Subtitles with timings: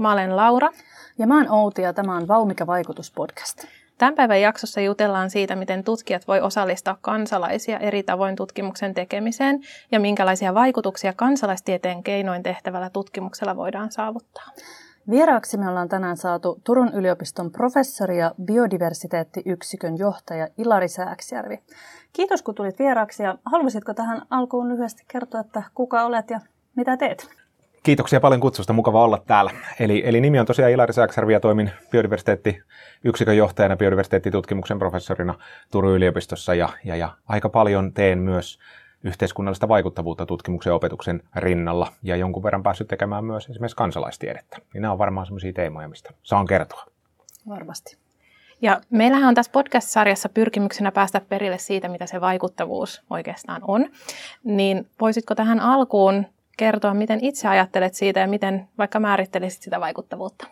[0.00, 0.68] Mä olen Laura.
[1.18, 3.64] Ja mä oon Outi ja tämä on Valmika vaikutuspodcast.
[3.98, 9.60] Tämän päivän jaksossa jutellaan siitä, miten tutkijat voi osallistaa kansalaisia eri tavoin tutkimuksen tekemiseen
[9.92, 14.46] ja minkälaisia vaikutuksia kansalaistieteen keinoin tehtävällä tutkimuksella voidaan saavuttaa.
[15.10, 21.62] Vieraaksi me ollaan tänään saatu Turun yliopiston professori ja biodiversiteettiyksikön johtaja Ilari Sääksjärvi.
[22.12, 26.40] Kiitos kun tulit vieraaksi ja haluaisitko tähän alkuun lyhyesti kertoa, että kuka olet ja
[26.76, 27.39] mitä teet?
[27.90, 29.50] Kiitoksia paljon kutsusta, mukava olla täällä.
[29.80, 35.34] Eli, eli nimi on tosiaan Ilari Sääksjärvi ja toimin biodiversiteettiyksikön johtajana, biodiversiteettitutkimuksen professorina
[35.70, 38.58] Turun yliopistossa ja, ja, ja aika paljon teen myös
[39.04, 44.58] yhteiskunnallista vaikuttavuutta tutkimuksen ja opetuksen rinnalla ja jonkun verran päässyt tekemään myös esimerkiksi kansalaistiedettä.
[44.74, 46.86] Niin nämä on varmaan sellaisia teemoja, mistä saan kertoa.
[47.48, 47.96] Varmasti.
[48.62, 53.86] Ja meillähän on tässä podcast-sarjassa pyrkimyksenä päästä perille siitä, mitä se vaikuttavuus oikeastaan on.
[54.44, 56.26] Niin voisitko tähän alkuun
[56.60, 60.46] kertoa, miten itse ajattelet siitä ja miten vaikka määrittelisit sitä vaikuttavuutta?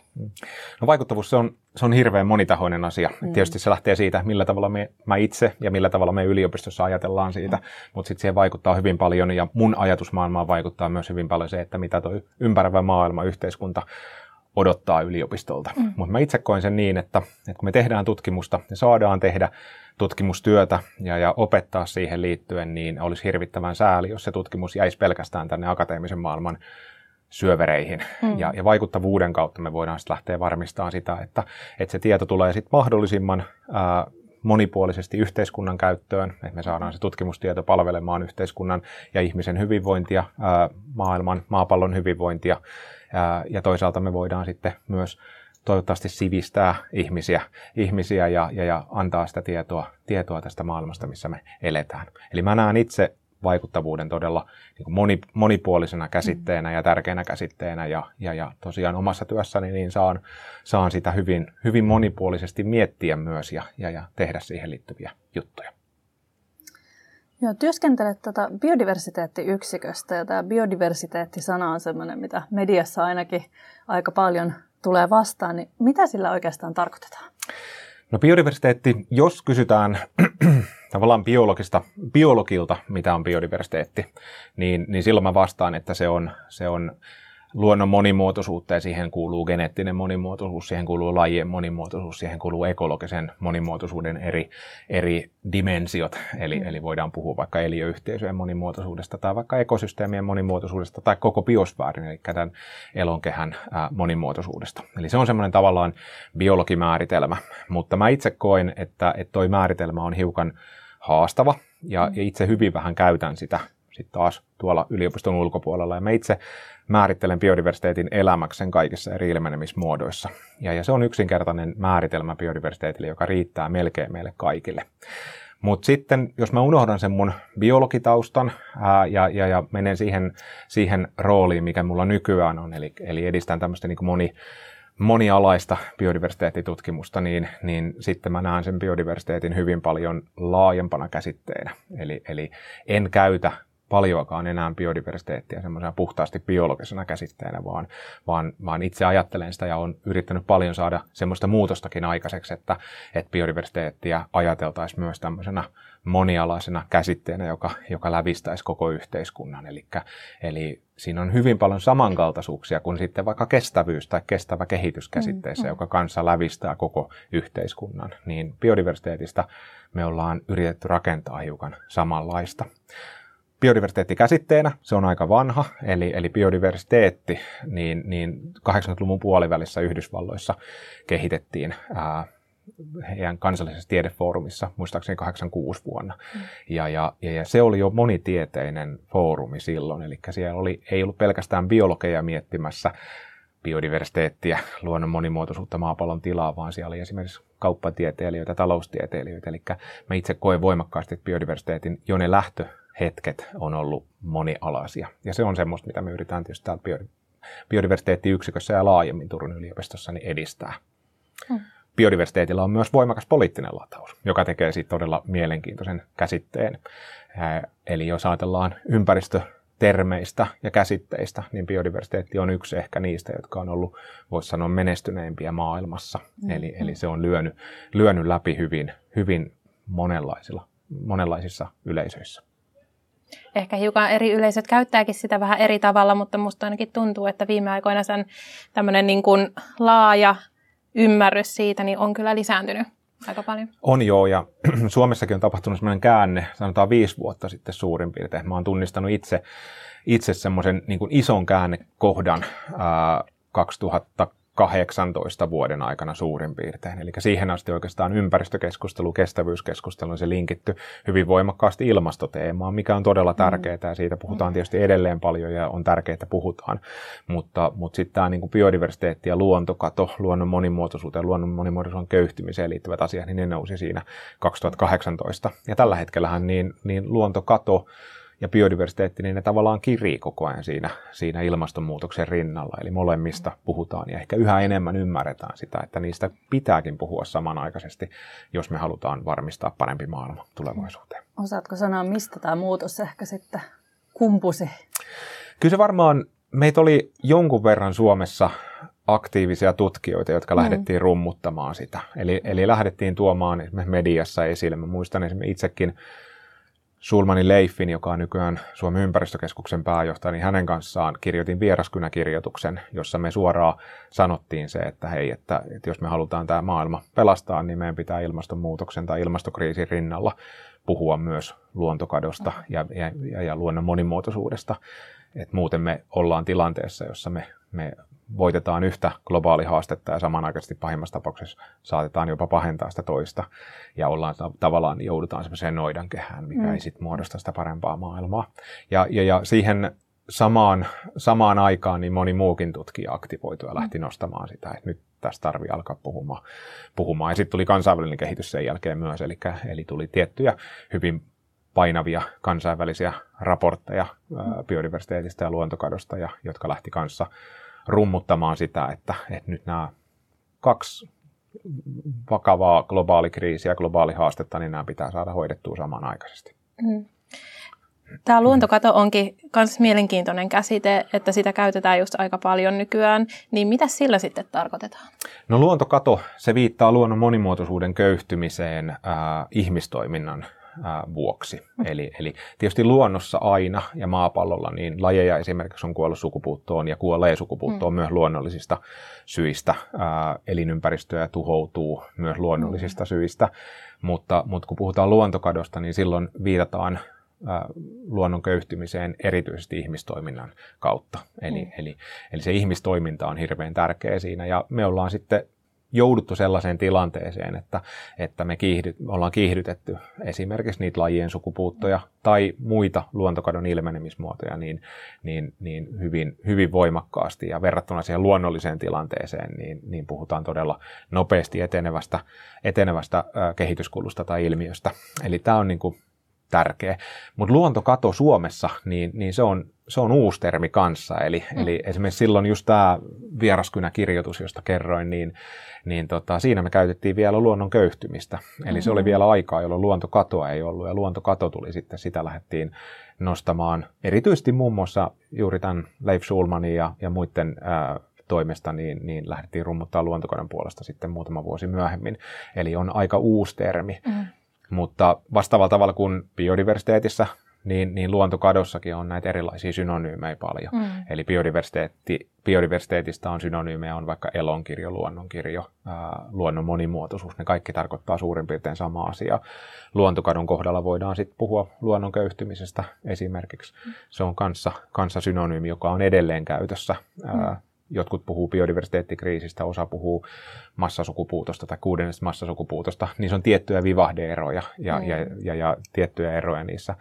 [0.80, 3.10] No vaikuttavuus se on, se on hirveän monitahoinen asia.
[3.20, 3.32] Mm.
[3.32, 7.32] Tietysti se lähtee siitä, millä tavalla me, mä itse ja millä tavalla me yliopistossa ajatellaan
[7.32, 7.62] siitä, mm.
[7.94, 11.78] mutta sitten siihen vaikuttaa hyvin paljon ja mun ajatusmaailmaan vaikuttaa myös hyvin paljon se, että
[11.78, 13.82] mitä tuo ympäröivä maailma, yhteiskunta
[14.56, 15.70] odottaa yliopistolta.
[15.76, 15.92] Mm.
[15.96, 19.48] Mutta mä itse koen sen niin, että, että kun me tehdään tutkimusta ja saadaan tehdä
[19.98, 25.48] tutkimustyötä ja, ja opettaa siihen liittyen, niin olisi hirvittävän sääli, jos se tutkimus jäisi pelkästään
[25.48, 26.58] tänne akateemisen maailman
[27.30, 28.00] syövereihin.
[28.22, 28.38] Mm.
[28.38, 31.44] Ja, ja vaikuttavuuden kautta me voidaan sitten lähteä varmistamaan sitä, että,
[31.78, 34.06] että se tieto tulee sitten mahdollisimman ää,
[34.42, 38.82] monipuolisesti yhteiskunnan käyttöön, että me saadaan se tutkimustieto palvelemaan yhteiskunnan
[39.14, 42.60] ja ihmisen hyvinvointia, ää, maailman, maapallon hyvinvointia,
[43.12, 45.18] ää, ja toisaalta me voidaan sitten myös
[45.68, 47.40] toivottavasti sivistää ihmisiä,
[47.76, 52.06] ihmisiä ja, ja, ja antaa sitä tietoa, tietoa tästä maailmasta, missä me eletään.
[52.32, 54.46] Eli mä näen itse vaikuttavuuden todella
[54.78, 59.90] niin kuin moni, monipuolisena käsitteenä ja tärkeänä käsitteenä ja, ja, ja tosiaan omassa työssäni niin
[59.90, 60.20] saan,
[60.64, 65.72] saan sitä hyvin, hyvin monipuolisesti miettiä myös ja, ja, ja tehdä siihen liittyviä juttuja.
[67.42, 73.44] Joo, työskentelet tätä biodiversiteettiyksiköstä ja tämä biodiversiteettisana on sellainen, mitä mediassa ainakin
[73.88, 77.30] aika paljon tulee vastaan, niin mitä sillä oikeastaan tarkoitetaan?
[78.10, 79.98] No biodiversiteetti, jos kysytään
[80.92, 84.06] tavallaan biologista, biologilta, mitä on biodiversiteetti,
[84.56, 86.96] niin, niin silloin mä vastaan, että se on, se on
[87.54, 94.16] luonnon monimuotoisuutta ja siihen kuuluu geneettinen monimuotoisuus, siihen kuuluu lajien monimuotoisuus, siihen kuuluu ekologisen monimuotoisuuden
[94.16, 94.50] eri,
[94.88, 96.18] eri dimensiot.
[96.38, 96.66] Eli, mm.
[96.66, 102.52] eli voidaan puhua vaikka eliöyhteisöjen monimuotoisuudesta tai vaikka ekosysteemien monimuotoisuudesta tai koko biosfäärin, eli tämän
[102.94, 104.82] elonkehän ää, monimuotoisuudesta.
[104.98, 105.92] Eli se on semmoinen tavallaan
[106.38, 107.36] biologimääritelmä,
[107.68, 110.52] mutta mä itse koen, että, että toi määritelmä on hiukan
[111.00, 112.16] haastava ja, mm.
[112.16, 113.60] ja itse hyvin vähän käytän sitä
[113.98, 115.94] sitten taas tuolla yliopiston ulkopuolella.
[115.94, 116.38] Ja mä itse
[116.88, 120.28] määrittelen biodiversiteetin elämäksen kaikissa eri ilmenemismuodoissa.
[120.60, 124.84] Ja, ja se on yksinkertainen määritelmä biodiversiteetille, joka riittää melkein meille kaikille.
[125.62, 130.32] Mutta sitten, jos mä unohdan sen mun biologitaustan ää, ja, ja, ja menen siihen,
[130.68, 134.32] siihen rooliin, mikä mulla nykyään on, eli, eli edistän tämmöistä niin moni,
[134.98, 141.70] monialaista biodiversiteettitutkimusta, niin, niin sitten mä näen sen biodiversiteetin hyvin paljon laajempana käsitteenä.
[141.98, 142.50] Eli, eli
[142.86, 143.52] en käytä
[143.88, 147.88] paljoakaan enää biodiversiteettiä semmoisena puhtaasti biologisena käsitteenä, vaan,
[148.26, 152.76] vaan, vaan itse ajattelen sitä ja olen yrittänyt paljon saada semmoista muutostakin aikaiseksi, että,
[153.14, 155.64] että biodiversiteettiä ajateltaisiin myös tämmöisenä
[156.04, 159.66] monialaisena käsitteenä, joka, joka lävistäisi koko yhteiskunnan.
[159.66, 159.86] Eli,
[160.42, 165.66] eli siinä on hyvin paljon samankaltaisuuksia kuin sitten vaikka kestävyys tai kestävä kehitys käsitteessä, mm,
[165.66, 165.72] mm.
[165.72, 168.10] joka kanssa lävistää koko yhteiskunnan.
[168.26, 169.44] Niin biodiversiteetistä
[169.94, 172.64] me ollaan yritetty rakentaa hiukan samanlaista
[173.60, 180.54] biodiversiteetti käsitteenä, se on aika vanha, eli, eli biodiversiteetti, niin, niin 80-luvun puolivälissä Yhdysvalloissa
[181.06, 182.24] kehitettiin ää,
[183.10, 186.18] heidän kansallisessa tiedefoorumissa, muistaakseni 86 vuonna.
[186.34, 186.40] Mm.
[186.68, 191.68] Ja, ja, ja, se oli jo monitieteinen foorumi silloin, eli siellä oli, ei ollut pelkästään
[191.68, 192.90] biologeja miettimässä
[193.62, 199.62] biodiversiteettiä, luonnon monimuotoisuutta, maapallon tilaa, vaan siellä oli esimerkiksi kauppatieteilijöitä, taloustieteilijöitä, eli
[200.08, 202.64] mä itse koen voimakkaasti, että biodiversiteetin jo ne lähtö
[203.00, 205.08] hetket on ollut monialaisia.
[205.24, 207.06] Ja se on semmoista, mitä me yritetään tietysti täällä
[207.68, 210.74] biodiversiteettiyksikössä ja laajemmin Turun yliopistossa niin edistää.
[211.48, 211.60] Hmm.
[211.96, 216.78] Biodiversiteetillä on myös voimakas poliittinen lataus, joka tekee siitä todella mielenkiintoisen käsitteen.
[217.86, 223.96] Eli jos ajatellaan ympäristötermeistä ja käsitteistä, niin biodiversiteetti on yksi ehkä niistä, jotka on ollut,
[224.30, 226.18] voisi sanoa, menestyneimpiä maailmassa.
[226.42, 226.50] Mm.
[226.50, 227.54] Eli, eli se on lyönyt,
[227.94, 229.52] lyönyt läpi hyvin, hyvin
[229.86, 230.68] monenlaisilla,
[231.04, 232.47] monenlaisissa yleisöissä.
[233.54, 237.70] Ehkä hiukan eri yleisöt käyttääkin sitä vähän eri tavalla, mutta musta ainakin tuntuu, että viime
[237.70, 238.26] aikoina sen
[238.72, 239.48] tämmöinen niin kuin
[239.78, 240.36] laaja
[240.94, 242.86] ymmärrys siitä niin on kyllä lisääntynyt
[243.26, 243.68] aika paljon.
[243.82, 244.46] On joo, ja
[244.88, 248.48] Suomessakin on tapahtunut sellainen käänne, sanotaan viisi vuotta sitten suurin piirtein.
[248.48, 249.42] Mä oon tunnistanut itse,
[250.06, 252.44] itse semmoisen niin ison käännekohdan
[252.78, 254.26] ää, 2000
[254.58, 256.98] 18 vuoden aikana suurin piirtein.
[256.98, 260.74] Eli siihen asti oikeastaan ympäristökeskustelu, kestävyyskeskustelu on se linkitty
[261.06, 263.36] hyvin voimakkaasti ilmastoteemaan, mikä on todella mm.
[263.36, 266.80] tärkeää ja siitä puhutaan tietysti edelleen paljon ja on tärkeää, että puhutaan.
[267.26, 273.26] Mutta, mutta sitten tämä niin biodiversiteetti ja luontokato, luonnon monimuotoisuuteen, luonnon monimuotoisuuden köyhtymiseen liittyvät asiat,
[273.26, 274.02] niin ne nousi siinä
[274.38, 275.50] 2018.
[275.68, 277.86] Ja tällä hetkellähän niin, niin luontokato
[278.40, 282.76] ja biodiversiteetti, niin ne tavallaan kirii koko ajan siinä, siinä ilmastonmuutoksen rinnalla.
[282.80, 288.10] Eli molemmista puhutaan ja ehkä yhä enemmän ymmärretään sitä, että niistä pitääkin puhua samanaikaisesti,
[288.52, 291.22] jos me halutaan varmistaa parempi maailma tulevaisuuteen.
[291.38, 293.60] Osaatko sanoa, mistä tämä muutos ehkä sitten
[294.14, 294.70] kumpusi?
[295.60, 298.50] Kyllä se varmaan, meitä oli jonkun verran Suomessa
[299.06, 300.60] aktiivisia tutkijoita, jotka mm.
[300.60, 302.00] lähdettiin rummuttamaan sitä.
[302.16, 304.76] Eli, eli lähdettiin tuomaan mediassa esille.
[304.76, 305.94] Mä muistan esimerkiksi itsekin
[307.00, 313.30] Sulmanin Leifin, joka on nykyään Suomen ympäristökeskuksen pääjohtaja, niin hänen kanssaan kirjoitin vieraskynäkirjoituksen, jossa me
[313.30, 313.74] suoraan
[314.10, 318.20] sanottiin se, että hei, että, että jos me halutaan tämä maailma pelastaa, niin meidän pitää
[318.20, 320.36] ilmastonmuutoksen tai ilmastokriisin rinnalla
[320.86, 324.76] puhua myös luontokadosta ja, ja, ja, ja luonnon monimuotoisuudesta.
[325.36, 327.92] Et muuten me ollaan tilanteessa, jossa me, me
[328.36, 333.44] voitetaan yhtä globaalihaastetta ja samanaikaisesti pahimmassa tapauksessa saatetaan jopa pahentaa sitä toista
[333.96, 336.72] ja ollaan tavallaan joudutaan semmoiseen noidankehään, mikä mm.
[336.72, 338.50] ei sitten muodosta sitä parempaa maailmaa.
[338.90, 339.96] Ja, ja, ja siihen
[340.28, 340.86] samaan,
[341.16, 344.02] samaan aikaan niin moni muukin tutkija aktivoitui ja lähti mm.
[344.02, 346.42] nostamaan sitä, että nyt tästä tarvii alkaa puhumaan.
[346.96, 347.32] puhumaan.
[347.32, 349.38] Ja sitten tuli kansainvälinen kehitys sen jälkeen myös, eli,
[349.68, 350.56] eli tuli tiettyjä
[350.92, 351.22] hyvin
[351.74, 354.36] painavia kansainvälisiä raportteja mm.
[354.66, 357.26] biodiversiteetistä ja luontokadosta, ja, jotka lähti kanssa
[357.88, 359.88] rummuttamaan sitä, että, että nyt nämä
[360.60, 361.10] kaksi
[362.30, 366.54] vakavaa globaalikriisiä, globaalihaastetta, niin nämä pitää saada hoidettua samanaikaisesti.
[366.82, 367.04] Mm.
[368.24, 373.26] Tämä luontokato onkin myös mielenkiintoinen käsite, että sitä käytetään just aika paljon nykyään.
[373.50, 375.08] Niin mitä sillä sitten tarkoitetaan?
[375.48, 378.96] No luontokato, se viittaa luonnon monimuotoisuuden köyhtymiseen äh,
[379.50, 380.46] ihmistoiminnan
[381.14, 381.62] vuoksi.
[381.84, 387.36] Eli, eli tietysti luonnossa aina ja maapallolla niin lajeja esimerkiksi on kuollut sukupuuttoon ja kuolee
[387.36, 387.94] sukupuuttoon mm.
[387.94, 388.78] myös luonnollisista
[389.26, 389.74] syistä.
[389.98, 393.06] Ää, elinympäristöä tuhoutuu myös luonnollisista mm.
[393.06, 393.48] syistä,
[394.02, 396.98] mutta, mutta kun puhutaan luontokadosta, niin silloin viitataan
[398.08, 401.18] luonnon köyhtymiseen erityisesti ihmistoiminnan kautta.
[401.42, 401.70] Eli, mm.
[401.78, 401.96] eli,
[402.32, 405.44] eli se ihmistoiminta on hirveän tärkeä siinä ja me ollaan sitten
[405.92, 407.80] jouduttu sellaiseen tilanteeseen, että,
[408.18, 414.82] että me kiihdy, ollaan kiihdytetty esimerkiksi niitä lajien sukupuuttoja tai muita luontokadon ilmenemismuotoja niin,
[415.22, 417.48] niin, niin hyvin, hyvin voimakkaasti.
[417.48, 420.80] Ja verrattuna siihen luonnolliseen tilanteeseen, niin, niin puhutaan todella
[421.10, 422.20] nopeasti etenevästä,
[422.64, 423.24] etenevästä
[423.56, 424.90] kehityskulusta tai ilmiöstä.
[425.24, 425.98] Eli tämä on niin kuin
[426.50, 426.98] tärkeä.
[427.36, 431.18] Mutta luontokato Suomessa, niin, niin se, on, se on uusi termi kanssa.
[431.18, 431.62] Eli, mm.
[431.62, 432.98] eli esimerkiksi silloin just tämä
[433.40, 435.34] vieraskynäkirjoitus, josta kerroin, niin,
[435.84, 438.38] niin tota, siinä me käytettiin vielä luonnon köyhtymistä.
[438.38, 438.80] Eli mm-hmm.
[438.80, 439.04] se oli mm-hmm.
[439.04, 442.72] vielä aikaa, jolloin luontokatoa ei ollut, ja luontokato tuli sitten, sitä lähdettiin
[443.18, 449.30] nostamaan erityisesti muun muassa juuri tämän Leif Schulmanin ja, ja muiden ää, toimesta, niin, niin
[449.30, 452.18] lähdettiin rummuttaa luontokadon puolesta sitten muutama vuosi myöhemmin.
[452.56, 454.00] Eli on aika uusi termi.
[454.06, 454.26] Mm.
[454.70, 457.26] Mutta vastaavalla tavalla kuin biodiversiteetissä,
[457.64, 460.72] niin, niin luontokadossakin on näitä erilaisia synonyymejä paljon.
[460.72, 461.04] Mm.
[461.10, 467.38] Eli biodiversiteetti, biodiversiteetistä on synonyymejä, on vaikka elonkirjo, luonnonkirjo, ää, luonnon monimuotoisuus.
[467.38, 469.40] Ne kaikki tarkoittaa suurin piirtein sama asia.
[469.94, 473.74] Luontokadon kohdalla voidaan sitten puhua luonnon köyhtymisestä esimerkiksi.
[473.86, 473.92] Mm.
[474.10, 476.96] Se on kanssa, kanssa synonyymi, joka on edelleen käytössä.
[477.24, 480.26] Ää, mm jotkut puhuu biodiversiteettikriisistä, osa puhuu
[480.76, 485.04] massasukupuutosta tai kuudennesta massasukupuutosta, niin se on tiettyjä vivahdeeroja ja, mm.
[485.04, 486.94] ja, ja, ja tiettyjä eroja niissä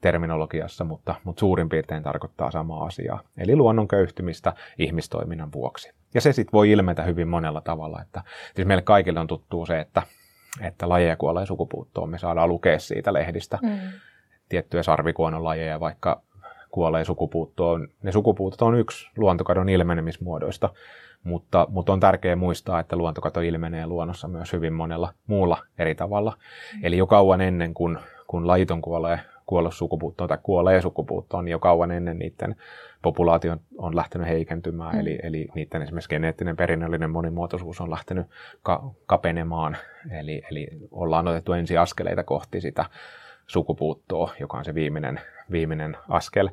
[0.00, 3.20] terminologiassa, mutta, mutta suurin piirtein tarkoittaa samaa asiaa.
[3.38, 5.92] Eli luonnon köyhtymistä ihmistoiminnan vuoksi.
[6.14, 8.02] Ja se sitten voi ilmetä hyvin monella tavalla.
[8.02, 8.22] Että,
[8.54, 10.02] siis meille kaikille on tuttuu se, että,
[10.60, 12.10] että lajeja kuolee sukupuuttoon.
[12.10, 13.58] Me saadaan lukea siitä lehdistä.
[13.62, 13.78] Mm.
[14.48, 16.22] Tiettyjä sarvikuonolajeja, vaikka
[16.74, 17.88] kuolee sukupuuttoon.
[18.02, 20.70] Ne sukupuutot on yksi luontokadon ilmenemismuodoista,
[21.24, 26.36] mutta, mutta on tärkeää muistaa, että luontokato ilmenee luonnossa myös hyvin monella muulla eri tavalla.
[26.82, 31.58] Eli jo kauan ennen kuin kun laiton kuolee kuollut sukupuuttoon tai kuolee sukupuuttoon, niin jo
[31.58, 32.56] kauan ennen niiden
[33.02, 35.00] populaatio on lähtenyt heikentymään, mm.
[35.00, 38.26] eli, eli niiden esimerkiksi geneettinen perinnöllinen monimuotoisuus on lähtenyt
[38.62, 39.76] ka- kapenemaan,
[40.10, 42.84] eli, eli ollaan otettu ensi askeleita kohti sitä
[43.46, 45.20] sukupuuttoa, joka on se viimeinen,
[45.50, 46.50] viimeinen askel.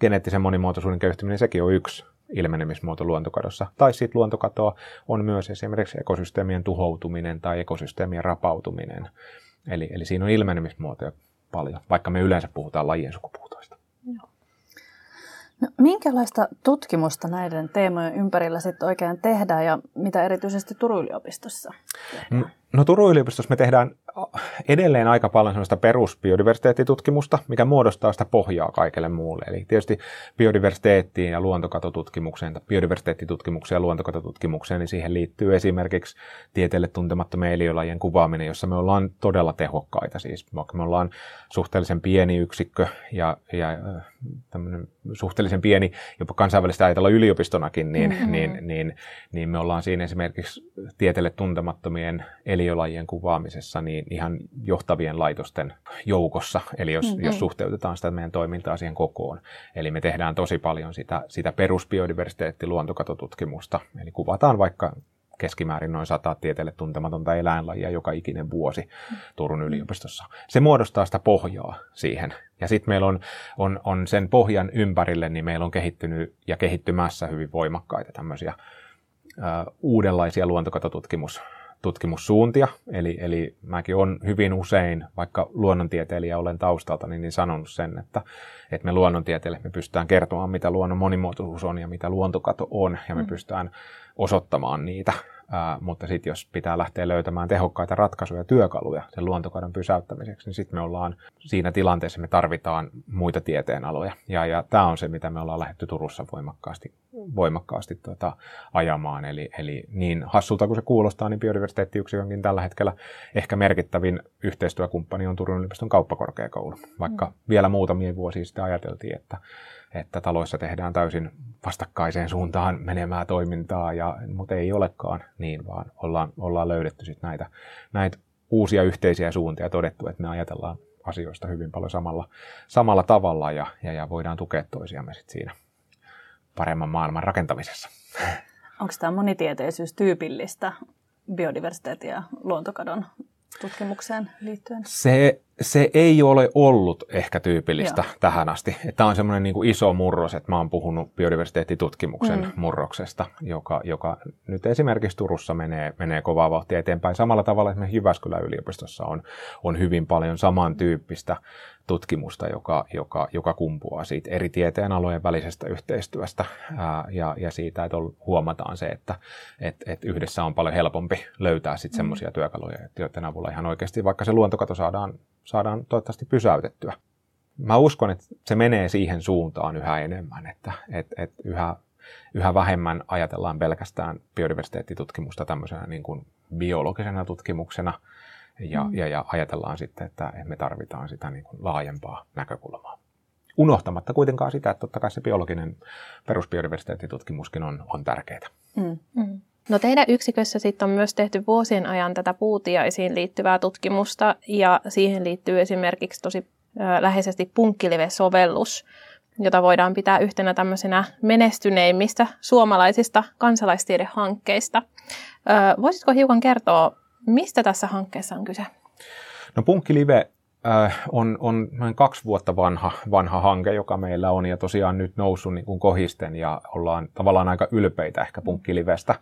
[0.00, 3.66] Geneettisen monimuotoisuuden köyhtyminen, sekin on yksi ilmenemismuoto luontokadossa.
[3.78, 4.74] Tai sitten luontokatoa
[5.08, 9.08] on myös esimerkiksi ekosysteemien tuhoutuminen tai ekosysteemien rapautuminen.
[9.68, 11.12] Eli, eli siinä on ilmenemismuotoja
[11.52, 13.76] paljon, vaikka me yleensä puhutaan lajien sukupuutoista.
[15.60, 21.70] No, minkälaista tutkimusta näiden teemojen ympärillä sitten oikein tehdään ja mitä erityisesti Turun yliopistossa
[22.10, 22.52] tehdään?
[22.74, 23.90] No, Turun yliopistossa me tehdään
[24.68, 29.44] edelleen aika paljon sellaista perusbiodiversiteettitutkimusta, mikä muodostaa sitä pohjaa kaikelle muulle.
[29.48, 29.98] Eli tietysti
[30.36, 36.16] biodiversiteettiin ja luontokatotutkimukseen, biodiversiteettitutkimukseen ja luontokatotutkimukseen, niin siihen liittyy esimerkiksi
[36.54, 40.18] tieteelle tuntemattomien eliölajien kuvaaminen, jossa me ollaan todella tehokkaita.
[40.18, 41.10] Siis me ollaan
[41.52, 43.68] suhteellisen pieni yksikkö ja, ja
[45.12, 48.32] suhteellisen pieni, jopa kansainvälistä ajatella yliopistonakin, niin, mm-hmm.
[48.32, 48.96] niin, niin,
[49.32, 52.63] niin me ollaan siinä esimerkiksi tieteelle tuntemattomien eliölajien
[53.06, 55.72] kuvaamisessa niin ihan johtavien laitosten
[56.06, 57.24] joukossa, eli jos, mm-hmm.
[57.24, 59.40] jos suhteutetaan sitä meidän toimintaa siihen kokoon.
[59.74, 64.92] Eli me tehdään tosi paljon sitä, sitä perusbiodiversiteetti-luontokatotutkimusta, eli kuvataan vaikka
[65.38, 68.88] keskimäärin noin sata tieteelle tuntematonta eläinlajia joka ikinen vuosi
[69.36, 70.24] Turun yliopistossa.
[70.48, 72.34] Se muodostaa sitä pohjaa siihen.
[72.60, 73.20] Ja sitten meillä on,
[73.58, 78.54] on, on sen pohjan ympärille, niin meillä on kehittynyt ja kehittymässä hyvin voimakkaita tämmöisiä
[79.82, 81.40] uudenlaisia luontokatotutkimus
[81.84, 82.68] tutkimussuuntia.
[82.92, 88.22] Eli, eli mäkin olen hyvin usein, vaikka luonnontieteilijä olen taustalta, niin, niin sanonut sen, että,
[88.72, 93.14] että me luonnontieteilijät me pystytään kertomaan, mitä luonnon monimuotoisuus on ja mitä luontokato on, ja
[93.14, 93.26] me mm.
[93.26, 93.70] pystytään
[94.16, 95.12] osoittamaan niitä
[95.50, 100.54] Ää, mutta sitten jos pitää lähteä löytämään tehokkaita ratkaisuja ja työkaluja sen luontokadon pysäyttämiseksi, niin
[100.54, 104.12] sitten me ollaan siinä tilanteessa, me tarvitaan muita tieteenaloja.
[104.28, 108.36] Ja, ja tämä on se, mitä me ollaan lähdetty Turussa voimakkaasti, voimakkaasti tota,
[108.72, 109.24] ajamaan.
[109.24, 112.92] Eli, eli niin hassulta kuin se kuulostaa, niin biodiversiteettiyksikönkin tällä hetkellä
[113.34, 116.76] ehkä merkittävin yhteistyökumppani on Turun yliopiston kauppakorkeakoulu.
[117.00, 117.32] Vaikka mm.
[117.48, 119.36] vielä muutamia vuosia sitten ajateltiin, että
[119.94, 121.30] että taloissa tehdään täysin
[121.66, 127.50] vastakkaiseen suuntaan menemää toimintaa, ja, mutta ei olekaan niin, vaan ollaan, ollaan löydetty sit näitä,
[127.92, 128.18] näitä
[128.50, 132.28] uusia yhteisiä suuntia todettu, että me ajatellaan asioista hyvin paljon samalla,
[132.68, 135.52] samalla tavalla ja, ja, ja voidaan tukea toisiamme sit siinä
[136.56, 137.88] paremman maailman rakentamisessa.
[138.80, 140.72] Onko tämä monitieteisyys tyypillistä
[141.34, 143.06] biodiversiteetin ja luontokadon
[143.60, 144.82] tutkimukseen liittyen?
[144.86, 148.14] Se, se ei ole ollut ehkä tyypillistä Joo.
[148.20, 148.76] tähän asti.
[148.96, 152.52] Tämä on semmoinen niin kuin iso murros, että mä oon puhunut biodiversiteettitutkimuksen mm.
[152.56, 157.16] murroksesta, joka, joka nyt esimerkiksi Turussa menee, menee kovaa vauhtia eteenpäin.
[157.16, 159.22] Samalla tavalla esimerkiksi Jyväskylän yliopistossa on,
[159.62, 161.36] on hyvin paljon samantyyppistä
[161.86, 166.44] tutkimusta, joka, joka, joka kumpuaa siitä eri tieteenalojen välisestä yhteistyöstä
[166.76, 169.14] ää, ja, ja siitä, että huomataan se, että
[169.60, 171.98] et, et yhdessä on paljon helpompi löytää sitten mm.
[171.98, 175.14] semmoisia työkaluja, joiden avulla ihan oikeasti vaikka se luontokato saadaan,
[175.44, 176.92] saadaan toivottavasti pysäytettyä.
[177.58, 181.76] Mä uskon, että se menee siihen suuntaan yhä enemmän, että et, et yhä,
[182.34, 186.26] yhä vähemmän ajatellaan pelkästään biodiversiteettitutkimusta tämmöisenä niin kuin
[186.56, 188.00] biologisena tutkimuksena,
[188.60, 188.94] ja, mm.
[188.94, 192.98] ja, ja ajatellaan sitten, että me tarvitaan sitä niin kuin laajempaa näkökulmaa.
[193.56, 195.76] Unohtamatta kuitenkaan sitä, että totta kai se biologinen
[196.26, 198.48] perusbiodiversiteettitutkimuskin on, on tärkeää.
[198.76, 198.98] Mm.
[199.14, 199.40] Mm.
[199.68, 205.24] No teidän yksikössä sitten on myös tehty vuosien ajan tätä puutiaisiin liittyvää tutkimusta ja siihen
[205.24, 208.84] liittyy esimerkiksi tosi ö, läheisesti punkkilive-sovellus,
[209.38, 214.82] jota voidaan pitää yhtenä tämmöisenä menestyneimmistä suomalaisista kansalaistiedehankkeista.
[214.82, 216.96] Ö, voisitko hiukan kertoa,
[217.26, 218.66] Mistä tässä hankkeessa on kyse?
[219.56, 220.30] No Punkki Live
[220.66, 225.16] äh, on, on noin kaksi vuotta vanha, vanha hanke, joka meillä on ja tosiaan nyt
[225.16, 229.14] noussut niin kuin kohisten ja ollaan tavallaan aika ylpeitä ehkä Punkkilivestä